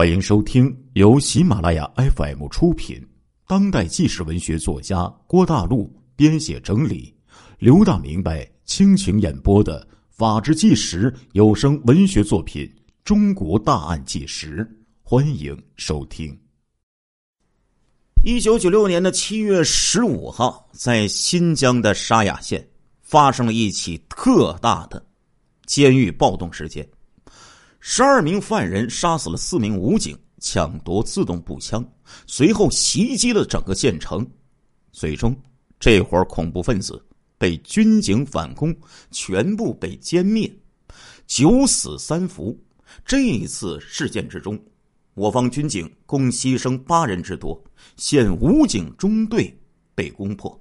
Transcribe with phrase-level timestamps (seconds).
[0.00, 3.06] 欢迎收听由喜马拉雅 FM 出品、
[3.46, 7.14] 当代纪实文学作家郭大陆编写整理、
[7.58, 12.64] 刘大明白倾情演播的《法制纪实》有声文学作品
[13.04, 14.66] 《中国大案纪实》，
[15.02, 16.34] 欢迎收听。
[18.24, 22.66] 一九九六年的七月十五号，在新疆的沙雅县
[23.02, 25.04] 发生了一起特大的
[25.66, 26.88] 监狱暴动事件。
[27.80, 31.82] 十二名犯人杀死了四名武警，抢夺自动步枪，
[32.26, 34.24] 随后袭击了整个县城。
[34.92, 35.34] 最终，
[35.78, 37.02] 这伙恐怖分子
[37.38, 38.74] 被军警反攻，
[39.10, 40.52] 全部被歼灭，
[41.26, 42.56] 九死三伏。
[43.04, 44.62] 这一次事件之中，
[45.14, 47.62] 我方军警共牺牲八人之多，
[47.96, 49.58] 现武警中队
[49.94, 50.60] 被攻破。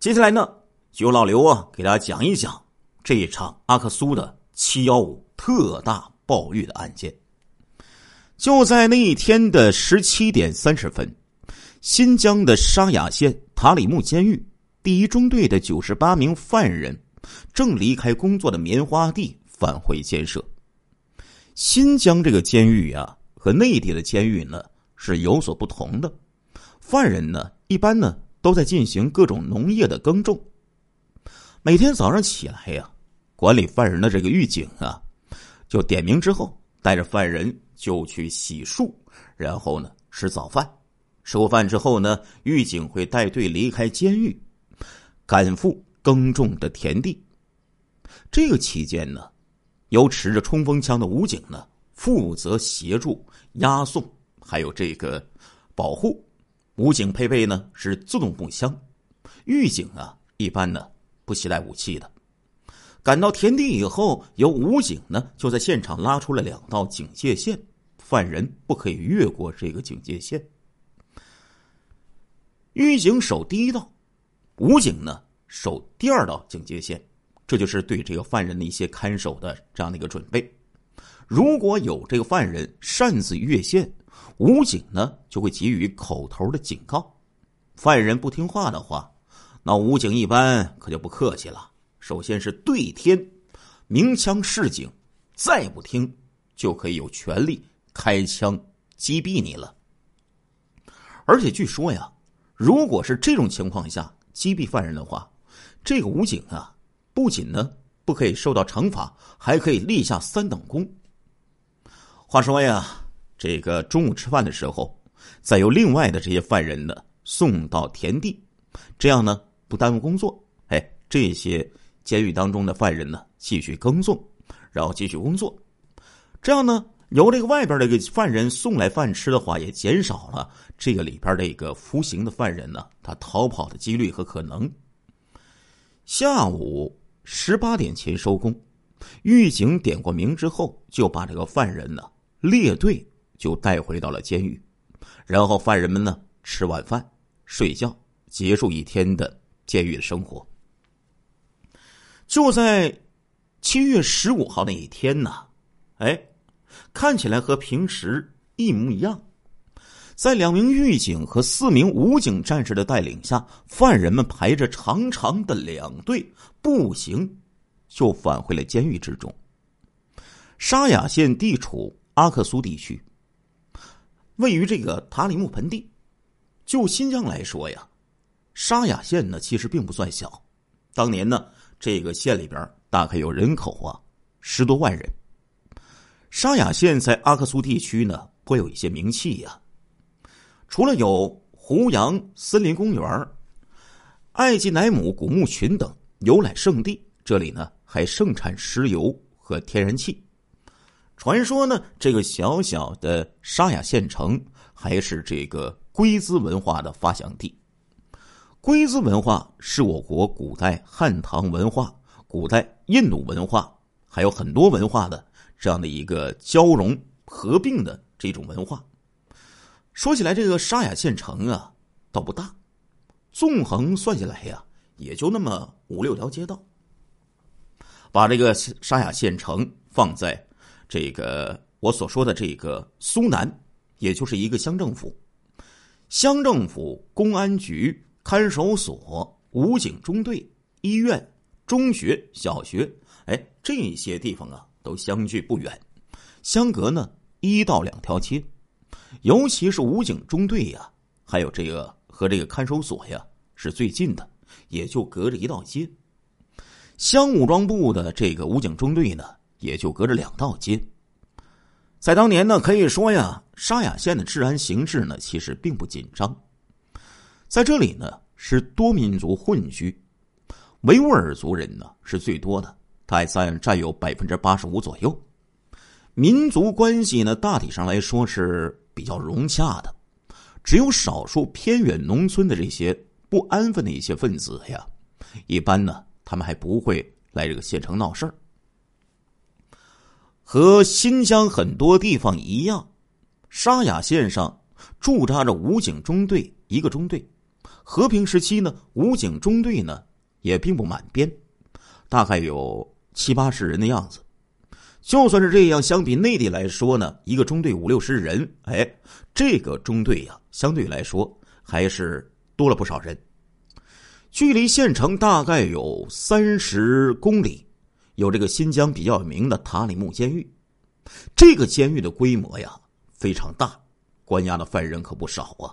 [0.00, 0.48] 接下来呢，
[0.92, 2.64] 就由老刘啊给大家讲一讲
[3.04, 5.27] 这一场阿克苏的七幺五。
[5.38, 7.14] 特大暴狱的案件，
[8.36, 11.10] 就在那一天的十七点三十分，
[11.80, 14.44] 新疆的沙雅县塔里木监狱
[14.82, 17.00] 第一中队的九十八名犯人
[17.54, 20.44] 正离开工作的棉花地返回监舍。
[21.54, 24.62] 新疆这个监狱呀，和内地的监狱呢
[24.96, 26.12] 是有所不同的，
[26.80, 30.38] 犯人呢一般呢都在进行各种农业的耕种。
[31.62, 32.90] 每天早上起来呀，
[33.36, 35.00] 管理犯人的这个狱警啊。
[35.68, 38.92] 就点名之后，带着犯人就去洗漱，
[39.36, 40.68] 然后呢吃早饭。
[41.22, 44.34] 吃过饭之后呢，狱警会带队离开监狱，
[45.26, 47.22] 赶赴耕种的田地。
[48.30, 49.28] 这个期间呢，
[49.90, 53.22] 由持着冲锋枪的武警呢负责协助
[53.54, 54.02] 押送，
[54.40, 55.22] 还有这个
[55.74, 56.24] 保护。
[56.76, 58.74] 武警配备呢是自动步枪，
[59.44, 60.88] 狱警啊一般呢
[61.26, 62.10] 不携带武器的。
[63.08, 67.58] 赶到田地以后，由武警呢就在现场拉出了两道警戒线，
[67.96, 70.46] 犯人不可以越过这个警戒线。
[72.74, 73.90] 狱警守第一道，
[74.58, 77.02] 武警呢守第二道警戒线，
[77.46, 80.46] 这就是对这个犯人的一些看守的这样的一个准备。
[81.26, 83.90] 如果有这个犯人擅自越线，
[84.36, 87.10] 武警呢就会给予口头的警告。
[87.74, 89.10] 犯人不听话的话，
[89.62, 91.70] 那武警一般可就不客气了。
[92.08, 93.22] 首先是对天
[93.86, 94.90] 鸣枪示警，
[95.34, 96.10] 再不听
[96.56, 98.58] 就可以有权利开枪
[98.96, 99.76] 击毙你了。
[101.26, 102.10] 而且据说呀，
[102.54, 105.30] 如果是这种情况下击毙犯人的话，
[105.84, 106.74] 这个武警啊，
[107.12, 107.70] 不仅呢
[108.06, 110.90] 不可以受到惩罚，还可以立下三等功。
[112.26, 112.86] 话说呀，
[113.36, 114.98] 这个中午吃饭的时候，
[115.42, 118.42] 再由另外的这些犯人呢送到田地，
[118.98, 120.42] 这样呢不耽误工作。
[120.68, 121.70] 哎，这些。
[122.08, 124.18] 监狱当中的犯人呢，继续耕种，
[124.72, 125.54] 然后继续工作，
[126.40, 130.48] 这样呢，由这个外边这个犯人送来饭吃的话，也减少了
[130.78, 134.72] 这个里边这个服刑的犯人呢，他逃跑的几率和可能。
[136.06, 138.58] 下午十八点前收工，
[139.20, 142.02] 狱警点过名之后，就把这个犯人呢
[142.40, 144.58] 列队就带回到了监狱，
[145.26, 147.06] 然后犯人们呢吃晚饭、
[147.44, 147.94] 睡觉，
[148.30, 150.42] 结束一天的监狱的生活。
[152.28, 152.94] 就在
[153.62, 155.46] 七月十五号那一天呢，
[155.96, 156.20] 哎，
[156.92, 159.18] 看起来和平时一模一样。
[160.14, 166.30] 在两名狱警和四名武警战士的带领下，犯人们排着长长的两队
[166.60, 167.34] 步行，
[167.88, 169.34] 就返回了监狱之中。
[170.58, 173.02] 沙雅县地处阿克苏地区，
[174.36, 175.88] 位于这个塔里木盆地。
[176.66, 177.88] 就新疆来说呀，
[178.52, 180.42] 沙雅县呢其实并不算小，
[180.92, 181.46] 当年呢。
[181.78, 183.98] 这个县里边大概有人口啊
[184.40, 185.08] 十多万人。
[186.30, 189.60] 沙雅县在阿克苏地区呢颇有一些名气呀，
[190.68, 193.28] 除了有胡杨森林公园、
[194.32, 200.22] 艾吉乃姆古墓群等游览胜地，这里呢还盛产石油和天然气。
[201.16, 204.40] 传说呢，这个小小的沙雅县城
[204.72, 207.57] 还是这个龟兹文化的发祥地。
[208.68, 213.74] 龟兹文化是我国古代汉唐文化、古代印度文化，
[214.06, 215.24] 还有很多文化的
[215.58, 216.94] 这样的一个交融
[217.24, 218.84] 合并的这种文化。
[219.94, 221.72] 说起来，这个沙雅县城啊，
[222.12, 222.54] 倒不大，
[223.32, 224.62] 纵横算下来呀，
[224.98, 226.62] 也就那么五六条街道。
[228.12, 230.46] 把这个沙雅县城放在
[230.86, 233.50] 这个我所说的这个苏南，
[233.96, 235.16] 也就是一个乡政府，
[236.10, 238.04] 乡政府、公安局。
[238.28, 240.46] 看守所、武警中队、
[240.82, 241.32] 医院、
[241.66, 242.86] 中学、小学，
[243.24, 245.80] 哎，这些地方啊，都相距不远，
[246.42, 247.10] 相隔呢
[247.40, 248.44] 一到两条街，
[249.22, 250.90] 尤其是武警中队呀，
[251.24, 254.28] 还有这个和这个看守所呀是最近的，
[254.68, 255.90] 也就隔着一道街。
[256.98, 259.24] 乡武装部的这个武警中队呢，
[259.60, 260.78] 也就隔着两道街。
[261.98, 266.38] 在当年呢，可以说呀，沙雅县的治安形势呢，其实并不紧张。
[267.48, 269.98] 在这里呢，是多民族混居，
[270.82, 275.18] 维吾尔族人呢是最多的，大概占占有百分之八十五左右。
[276.12, 279.94] 民族关系呢，大体上来说是比较融洽的，
[280.62, 282.94] 只有少数偏远农村的这些
[283.30, 284.86] 不安分的一些分子呀，
[285.46, 286.96] 一般呢，他们还不会
[287.32, 288.34] 来这个县城闹事儿。
[290.42, 292.86] 和新疆很多地方一样，
[293.48, 294.60] 沙雅县上
[295.00, 297.26] 驻扎着武警中队一个中队。
[297.90, 300.04] 和平时期呢，武警中队呢
[300.42, 301.32] 也并不满编，
[302.06, 304.20] 大概有七八十人的样子。
[305.00, 308.86] 就算是这样，相比内地来说呢，一个中队五六十人，哎，
[309.32, 313.18] 这个中队呀，相对来说还是多了不少人。
[314.30, 317.64] 距离县城大概有三十公里。
[318.16, 320.46] 有这个新疆比较有名的塔里木监狱，
[321.34, 322.70] 这个监狱的规模呀
[323.14, 323.80] 非常大，
[324.26, 325.72] 关押的犯人可不少啊。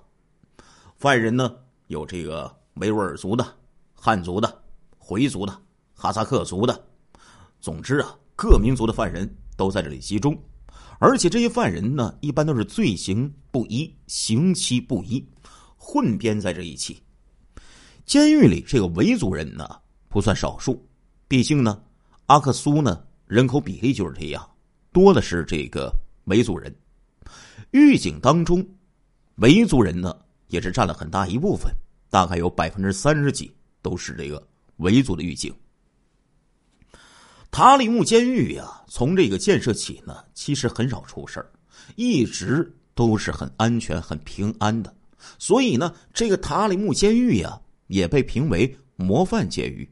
[0.96, 1.54] 犯人呢
[1.88, 3.46] 有这个维吾尔族的、
[3.94, 4.64] 汉族的、
[4.98, 5.62] 回族的、
[5.94, 6.88] 哈萨克族的，
[7.60, 10.38] 总之啊，各民族的犯人都在这里集中，
[11.00, 15.26] 而且这些犯人呢一般都是罪行不一、刑期不一，
[15.78, 17.02] 混编在这一起。
[18.06, 19.68] 监狱里这个维族人呢
[20.10, 20.88] 不算少数，
[21.28, 21.82] 毕竟呢。
[22.28, 24.44] 阿克苏呢，人口比例就是这样，
[24.92, 25.94] 多的是这个
[26.24, 26.76] 维族人。
[27.70, 28.68] 狱警当中，
[29.36, 30.12] 维族人呢
[30.48, 31.72] 也是占了很大一部分，
[32.10, 34.46] 大概有百分之三十几都是这个
[34.78, 35.54] 维族的狱警。
[37.52, 41.46] 塔里木监狱呀，从这个建设起呢，其实很少出事
[41.96, 44.94] 一直都是很安全、很平安的。
[45.40, 49.90] 所以呢，这个塔里木监狱呀，也被评为模范监狱。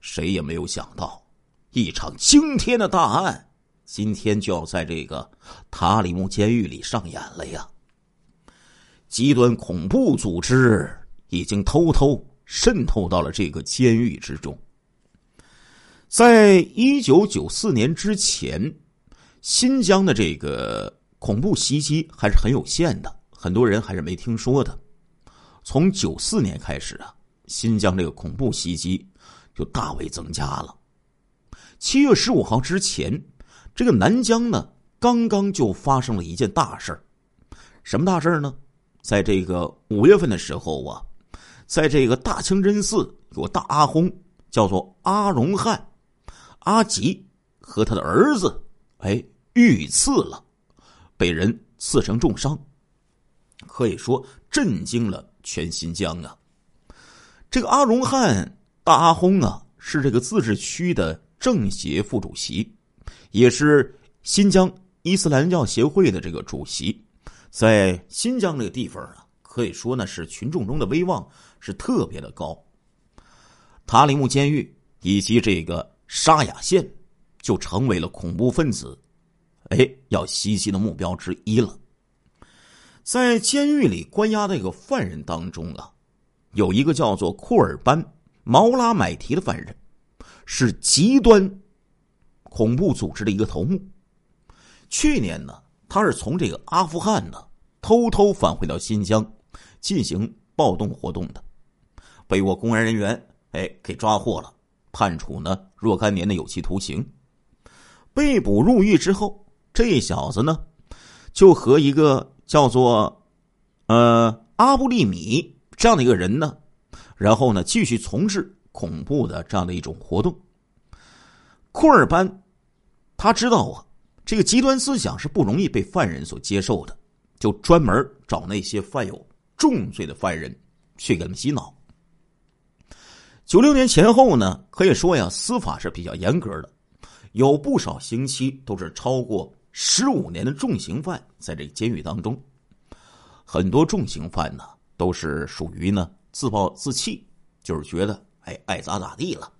[0.00, 1.22] 谁也没有想到。
[1.70, 3.50] 一场惊天的大案，
[3.84, 5.30] 今天就要在这个
[5.70, 7.66] 塔里木监狱里上演了呀！
[9.16, 10.94] 极端恐怖组织
[11.30, 14.54] 已经偷偷渗透到了这个监狱之中。
[16.06, 18.74] 在一九九四年之前，
[19.40, 24.78] 新疆的这个恐怖袭击还是很有限的，很多人还是没听说的。
[25.64, 27.14] 从九四年开始啊，
[27.46, 29.08] 新疆这个恐怖袭击
[29.54, 30.76] 就大为增加了。
[31.78, 33.18] 七月十五号之前，
[33.74, 37.02] 这个南疆呢，刚刚就发生了一件大事
[37.82, 38.54] 什么大事呢？
[39.06, 41.00] 在这个五月份的时候啊，
[41.64, 44.12] 在这个大清真寺有大阿訇，
[44.50, 45.80] 叫做阿荣汉，
[46.58, 47.24] 阿吉
[47.60, 48.60] 和他的儿子，
[48.98, 49.22] 哎，
[49.52, 50.42] 遇刺了，
[51.16, 52.58] 被人刺成重伤，
[53.68, 56.36] 可以说震惊了全新疆啊。
[57.48, 61.22] 这个阿荣汉大阿訇啊，是这个自治区的。
[61.38, 62.74] 政协副主席，
[63.30, 64.68] 也是新疆
[65.02, 67.05] 伊斯兰教协会的这个主席，
[67.56, 71.26] 在新疆这个地方啊，可以说呢是群众中的威望
[71.58, 72.62] 是特别的高。
[73.86, 76.86] 塔里木监狱以及这个沙雅县，
[77.40, 78.98] 就成为了恐怖分子，
[79.70, 81.78] 哎，要袭击的目标之一了。
[83.02, 85.90] 在监狱里关押的一个犯人当中啊，
[86.52, 88.04] 有一个叫做库尔班
[88.44, 89.74] 毛拉买提的犯人。
[90.44, 91.58] 是极端
[92.42, 93.80] 恐怖组织的一个头目。
[94.90, 97.42] 去年呢，他是从这个阿富汗呢
[97.86, 99.24] 偷偷返回到新疆，
[99.80, 101.40] 进行暴动活动的，
[102.26, 104.52] 被我公安人员哎给抓获了，
[104.90, 107.08] 判处呢若干年的有期徒刑。
[108.12, 110.58] 被捕入狱之后，这小子呢
[111.32, 113.24] 就和一个叫做
[113.86, 116.56] 呃阿布利米这样的一个人呢，
[117.14, 118.52] 然后呢继续从事。
[118.72, 120.36] 恐怖的这样的一种活动，
[121.70, 122.42] 库尔班
[123.16, 123.86] 他知道啊，
[124.24, 126.98] 这个极端思想是不容易被犯人所接受的，
[127.38, 127.94] 就专门
[128.26, 129.26] 找那些犯有
[129.56, 130.54] 重罪的犯人
[130.96, 131.74] 去给他们洗脑。
[133.44, 136.70] 九六年前后呢，可以说呀，司法是比较严格的，
[137.32, 142.36] 有不少刑期都是超过十五年的重刑犯在这监狱当中，
[143.44, 144.64] 很多重刑犯呢
[144.96, 147.26] 都是属于呢自暴自弃，
[147.62, 148.22] 就是觉得。
[148.46, 149.52] 哎，爱咋咋地了。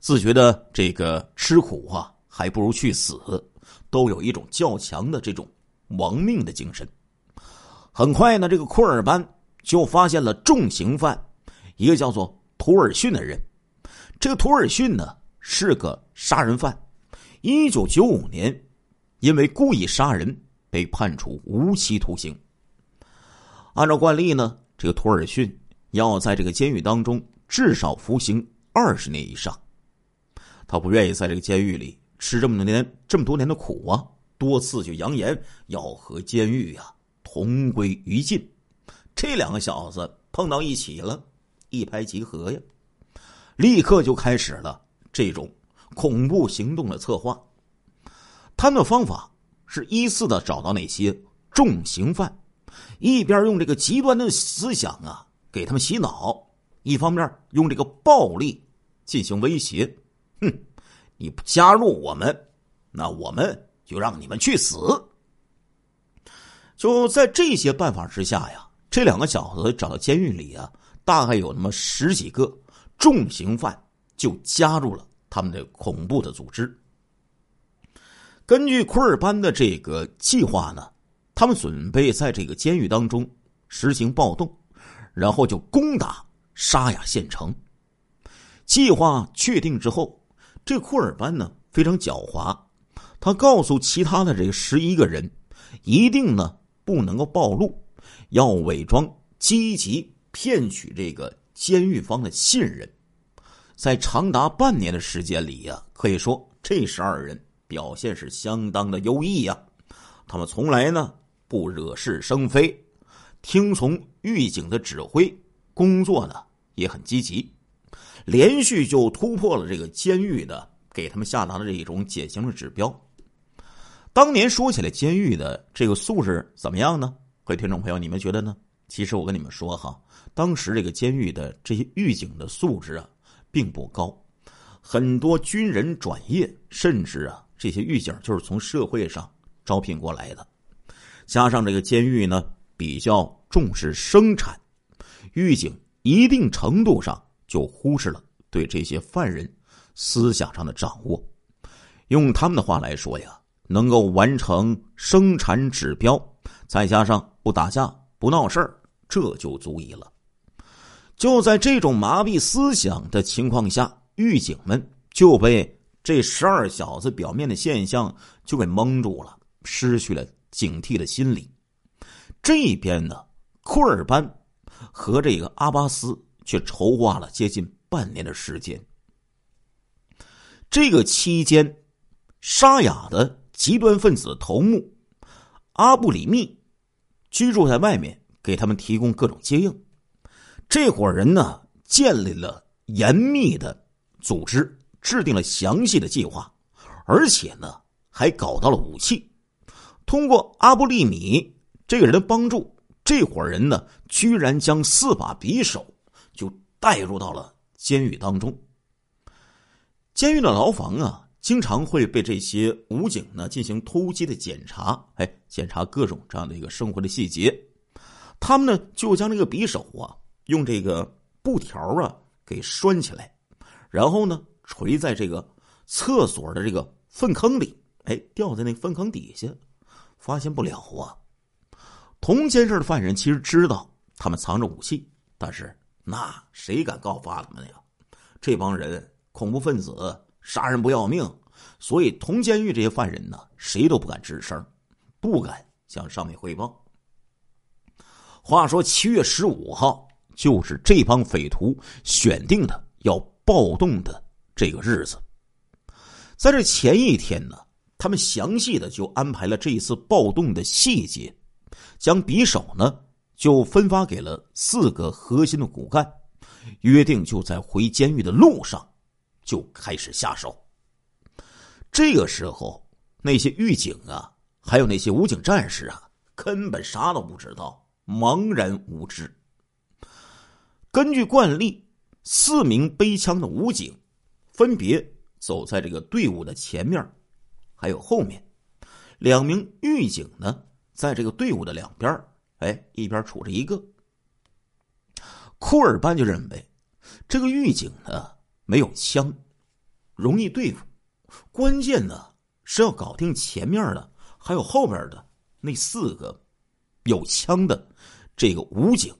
[0.00, 3.16] 自觉得这个吃苦啊，还不如去死，
[3.90, 5.48] 都有一种较强的这种
[5.88, 6.86] 亡命的精神。
[7.92, 9.26] 很快呢，这个库尔班
[9.62, 11.20] 就发现了重刑犯，
[11.76, 13.38] 一个叫做图尔逊的人。
[14.20, 16.78] 这个图尔逊呢是个杀人犯，
[17.40, 18.64] 一九九五年
[19.20, 20.36] 因为故意杀人
[20.70, 22.36] 被判处无期徒刑。
[23.74, 25.58] 按照惯例呢，这个图尔逊
[25.92, 29.56] 要在这个监狱当中至少服刑二十年以上。
[30.66, 34.04] 他不愿意在这个监狱里吃这么多年这么多年的苦啊，
[34.38, 38.48] 多次就扬言要和监狱呀同归于尽。
[39.14, 41.22] 这两个小子碰到一起了，
[41.70, 42.60] 一拍即合呀，
[43.56, 44.80] 立刻就开始了
[45.12, 45.52] 这种
[45.94, 47.38] 恐怖行动的策划。
[48.56, 49.30] 他们的方法
[49.66, 51.16] 是依次的找到那些
[51.50, 52.40] 重刑犯，
[53.00, 56.46] 一边用这个极端的思想啊给他们洗脑，
[56.84, 58.64] 一方面用这个暴力
[59.04, 59.96] 进行威胁。
[60.40, 60.52] 哼，
[61.16, 62.48] 你不加入我们，
[62.92, 64.76] 那我们就让你们去死。
[66.76, 68.66] 就在这些办法之下呀。
[68.90, 70.72] 这两个小子找到监狱里啊，
[71.04, 72.50] 大概有那么十几个
[72.96, 73.78] 重刑犯，
[74.16, 76.74] 就加入了他们的恐怖的组织。
[78.46, 80.90] 根据库尔班的这个计划呢，
[81.34, 83.28] 他们准备在这个监狱当中
[83.68, 84.50] 实行暴动，
[85.12, 87.54] 然后就攻打沙雅县城。
[88.64, 90.18] 计划确定之后，
[90.64, 92.58] 这库尔班呢非常狡猾，
[93.20, 95.30] 他告诉其他的这十一个人，
[95.82, 97.84] 一定呢不能够暴露。
[98.30, 102.88] 要伪装积极骗取这个监狱方的信任，
[103.74, 109.58] 在长达半年的时间里呀，可以说这十二人表现是相当的优异呀。
[110.26, 111.14] 他们从来呢
[111.48, 112.84] 不惹是生非，
[113.42, 115.36] 听从狱警的指挥，
[115.74, 116.34] 工作呢
[116.74, 117.50] 也很积极，
[118.26, 123.07] 连续就突破了这个监狱的给他们下达的这一种减刑的指标。
[124.12, 127.14] 当年说起来，监狱的这个素质怎么样呢？
[127.44, 128.56] 各位听众朋友，你们觉得呢？
[128.88, 130.00] 其实我跟你们说哈，
[130.34, 133.08] 当时这个监狱的这些狱警的素质啊，
[133.50, 134.16] 并不高，
[134.80, 139.30] 很多军人转业，甚至啊，这些狱警就是从社会上
[139.64, 140.46] 招聘过来的。
[141.26, 142.42] 加上这个监狱呢，
[142.76, 144.58] 比较重视生产，
[145.34, 149.48] 狱警一定程度上就忽视了对这些犯人
[149.94, 151.22] 思想上的掌握。
[152.08, 153.37] 用他们的话来说呀，
[153.68, 156.20] 能够完成生产指标，
[156.66, 157.24] 再加上。
[157.40, 157.86] 不打架
[158.18, 160.12] 不闹事儿，这就足以了。
[161.16, 169.34] 就在这种麻痹思想的情况下，狱警们就被这十二小子表面的现象就给蒙住了，
[169.64, 171.50] 失去了警惕的心理。
[172.42, 173.24] 这边呢，
[173.62, 174.38] 库尔班
[174.92, 178.78] 和这个阿巴斯却筹划了接近半年的时间。
[180.68, 181.78] 这个期间，
[182.42, 184.88] 沙哑的极端分子头目
[185.72, 186.56] 阿布里密。
[187.28, 189.82] 居住在外面，给他们提供各种接应。
[190.68, 193.84] 这伙人呢，建立了严密的
[194.20, 196.50] 组织，制定了详细的计划，
[197.04, 197.74] 而且呢，
[198.08, 199.30] 还搞到了武器。
[200.06, 201.54] 通过阿布利米
[201.86, 202.74] 这个人的帮助，
[203.04, 205.84] 这伙人呢，居然将四把匕首
[206.32, 208.56] 就带入到了监狱当中。
[210.14, 211.27] 监狱的牢房啊。
[211.40, 217.56] 经常会被这些武警呢进行突击的检查，哎，检查各种这样的一个生活的细节。
[218.40, 220.14] 他们呢就将这个匕首啊
[220.46, 222.14] 用这个布条啊
[222.44, 223.32] 给拴起来，
[223.88, 225.48] 然后呢垂在这个
[225.86, 229.48] 厕所的这个粪坑里，哎，掉在那粪坑底下，
[230.18, 231.16] 发现不了啊。
[232.20, 237.74] 同监室的犯人其实知道他们藏着武器，但是那谁敢告发他们呀？
[238.40, 239.94] 这帮人恐怖分子。
[240.48, 241.30] 杀人不要命，
[241.78, 244.64] 所以同监狱这些犯人呢，谁都不敢吱声，
[245.20, 246.82] 不敢向上面汇报。
[248.42, 254.24] 话说七月十五号，就是这帮匪徒选定的要暴动的
[254.56, 255.18] 这个日子。
[256.38, 257.58] 在这前一天呢，
[257.98, 261.30] 他们详细的就安排了这一次暴动的细节，
[261.98, 262.98] 将匕首呢
[263.36, 266.10] 就分发给了四个核心的骨干，
[266.80, 268.88] 约定就在回监狱的路上。
[269.48, 270.62] 就开始下手。
[271.90, 272.86] 这个时候，
[273.22, 279.34] 那些狱警啊，还有那些武警战士啊，根本啥都不知道，茫然无知。
[280.90, 281.88] 根据惯例，
[282.24, 283.98] 四名背枪的武警
[284.52, 287.10] 分别走在这个队伍的前面，
[287.74, 288.46] 还有后面。
[289.18, 290.62] 两名狱警呢，
[290.92, 292.22] 在这个队伍的两边，
[292.58, 293.82] 哎，一边杵着一个。
[295.58, 296.68] 库尔班就认为，
[297.26, 298.37] 这个狱警呢。
[298.70, 299.34] 没有枪，
[300.14, 300.84] 容易对付。
[301.50, 302.26] 关键呢
[302.64, 305.24] 是要搞定前面的，还有后边的
[305.58, 306.38] 那四个
[307.04, 307.88] 有枪的
[308.36, 309.14] 这个武警。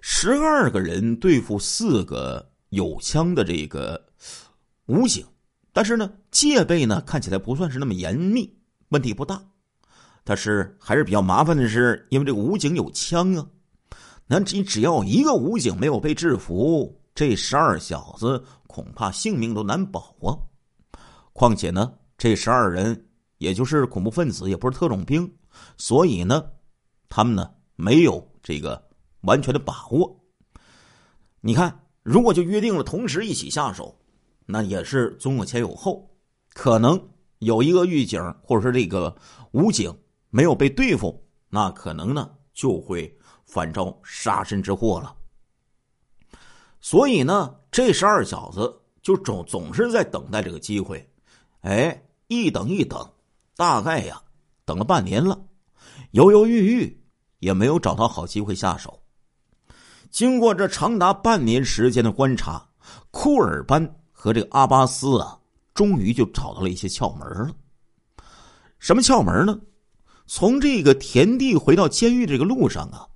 [0.00, 4.04] 十二个人对付四个有枪的这个
[4.86, 5.24] 武警，
[5.72, 8.52] 但是呢戒备呢看起来不算是那么严密。
[8.88, 9.40] 问题不大。
[10.24, 13.46] 但是还是比较麻烦的是，因为这个武警有枪啊。
[14.26, 20.38] 那你只要一个武警没有被制服，这十二小子恐怕性命都难保啊。
[21.32, 23.08] 况且呢，这十二人
[23.38, 25.28] 也就是恐怖分子，也不是特种兵，
[25.76, 26.48] 所以呢，
[27.08, 28.80] 他们呢没有这个
[29.22, 30.16] 完全的把握。
[31.40, 33.98] 你看，如果就约定了同时一起下手，
[34.46, 36.08] 那也是总有前有后，
[36.54, 36.96] 可能
[37.40, 39.12] 有一个狱警或者说这个
[39.50, 39.92] 武警。
[40.30, 43.12] 没有被对付，那可能呢就会
[43.44, 45.16] 反招杀身之祸了。
[46.90, 51.06] 所以呢，这十二小子就总总是在等待这个机会，
[51.60, 53.06] 哎，一等一等，
[53.56, 54.18] 大概呀
[54.64, 55.38] 等了半年了，
[56.12, 56.98] 犹犹豫豫
[57.40, 58.98] 也没有找到好机会下手。
[60.08, 62.66] 经过这长达半年时间的观察，
[63.10, 65.38] 库尔班和这个阿巴斯啊，
[65.74, 67.54] 终于就找到了一些窍门了。
[68.78, 69.60] 什么窍门呢？
[70.26, 73.06] 从这个田地回到监狱这个路上啊，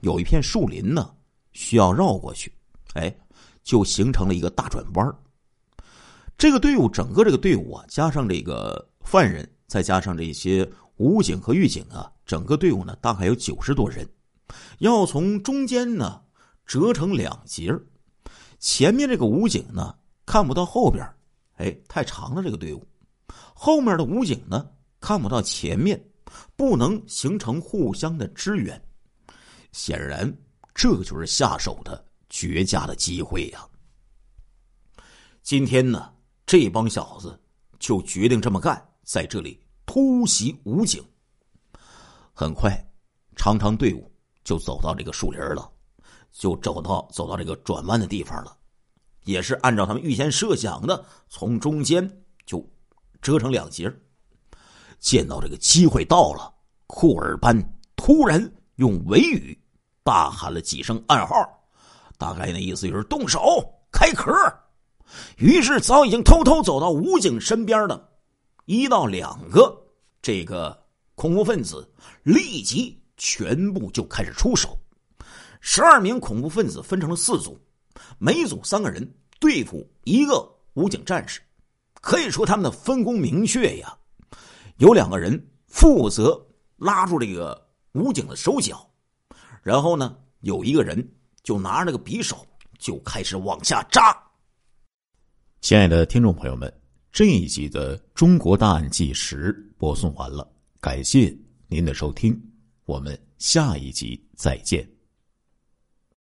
[0.00, 1.14] 有一片树林呢，
[1.52, 2.50] 需要绕过去，
[2.94, 3.14] 哎，
[3.62, 5.14] 就形成了一个大转弯
[6.36, 14.08] 这个队伍，整个这个队伍啊，加上这个犯人，再加上这些武警和狱警啊，整个队伍呢，大概有九十多人，
[14.78, 16.22] 要从中间呢
[16.66, 17.72] 折成两截
[18.58, 19.94] 前面这个武警呢
[20.26, 21.06] 看不到后边
[21.56, 22.86] 哎，太长了这个队伍，
[23.54, 24.68] 后面的武警呢
[25.00, 26.02] 看不到前面。
[26.54, 28.80] 不能形成互相的支援，
[29.72, 30.32] 显然
[30.72, 33.66] 这就是下手的绝佳的机会呀。
[35.42, 36.10] 今天呢，
[36.46, 37.38] 这帮小子
[37.78, 41.04] 就决定这么干，在这里突袭武警。
[42.32, 42.72] 很快，
[43.36, 44.10] 长长队伍
[44.44, 45.70] 就走到这个树林了，
[46.30, 48.56] 就走到走到这个转弯的地方了，
[49.24, 52.66] 也是按照他们预先设想的，从中间就
[53.20, 53.92] 折成两截
[54.98, 56.54] 见到这个机会到了，
[56.86, 58.40] 库尔班突然
[58.76, 59.58] 用维语
[60.02, 61.34] 大喊了几声暗号，
[62.20, 63.40] 大概那意思就是动手
[63.90, 64.30] 开壳。
[65.38, 68.08] 于是，早已经偷偷走到武警身边的
[68.66, 69.74] 一到两个
[70.20, 70.78] 这个
[71.14, 71.90] 恐怖分子，
[72.22, 74.78] 立即全部就开始出手。
[75.60, 77.58] 十二名恐怖分子分成了四组，
[78.18, 81.40] 每组三个人对付一个武警战士，
[82.02, 83.96] 可以说他们的分工明确呀。
[84.76, 86.38] 有两个人负责
[86.76, 88.88] 拉住这个武警的手脚，
[89.62, 90.96] 然后呢，有一个人
[91.42, 92.46] 就拿着那个匕首
[92.78, 94.16] 就开始往下扎。
[95.60, 96.72] 亲爱的听众朋友们，
[97.12, 100.50] 这一集的《中国大案纪实》播送完了，
[100.80, 101.36] 感谢
[101.68, 102.40] 您的收听，
[102.86, 104.88] 我们下一集再见。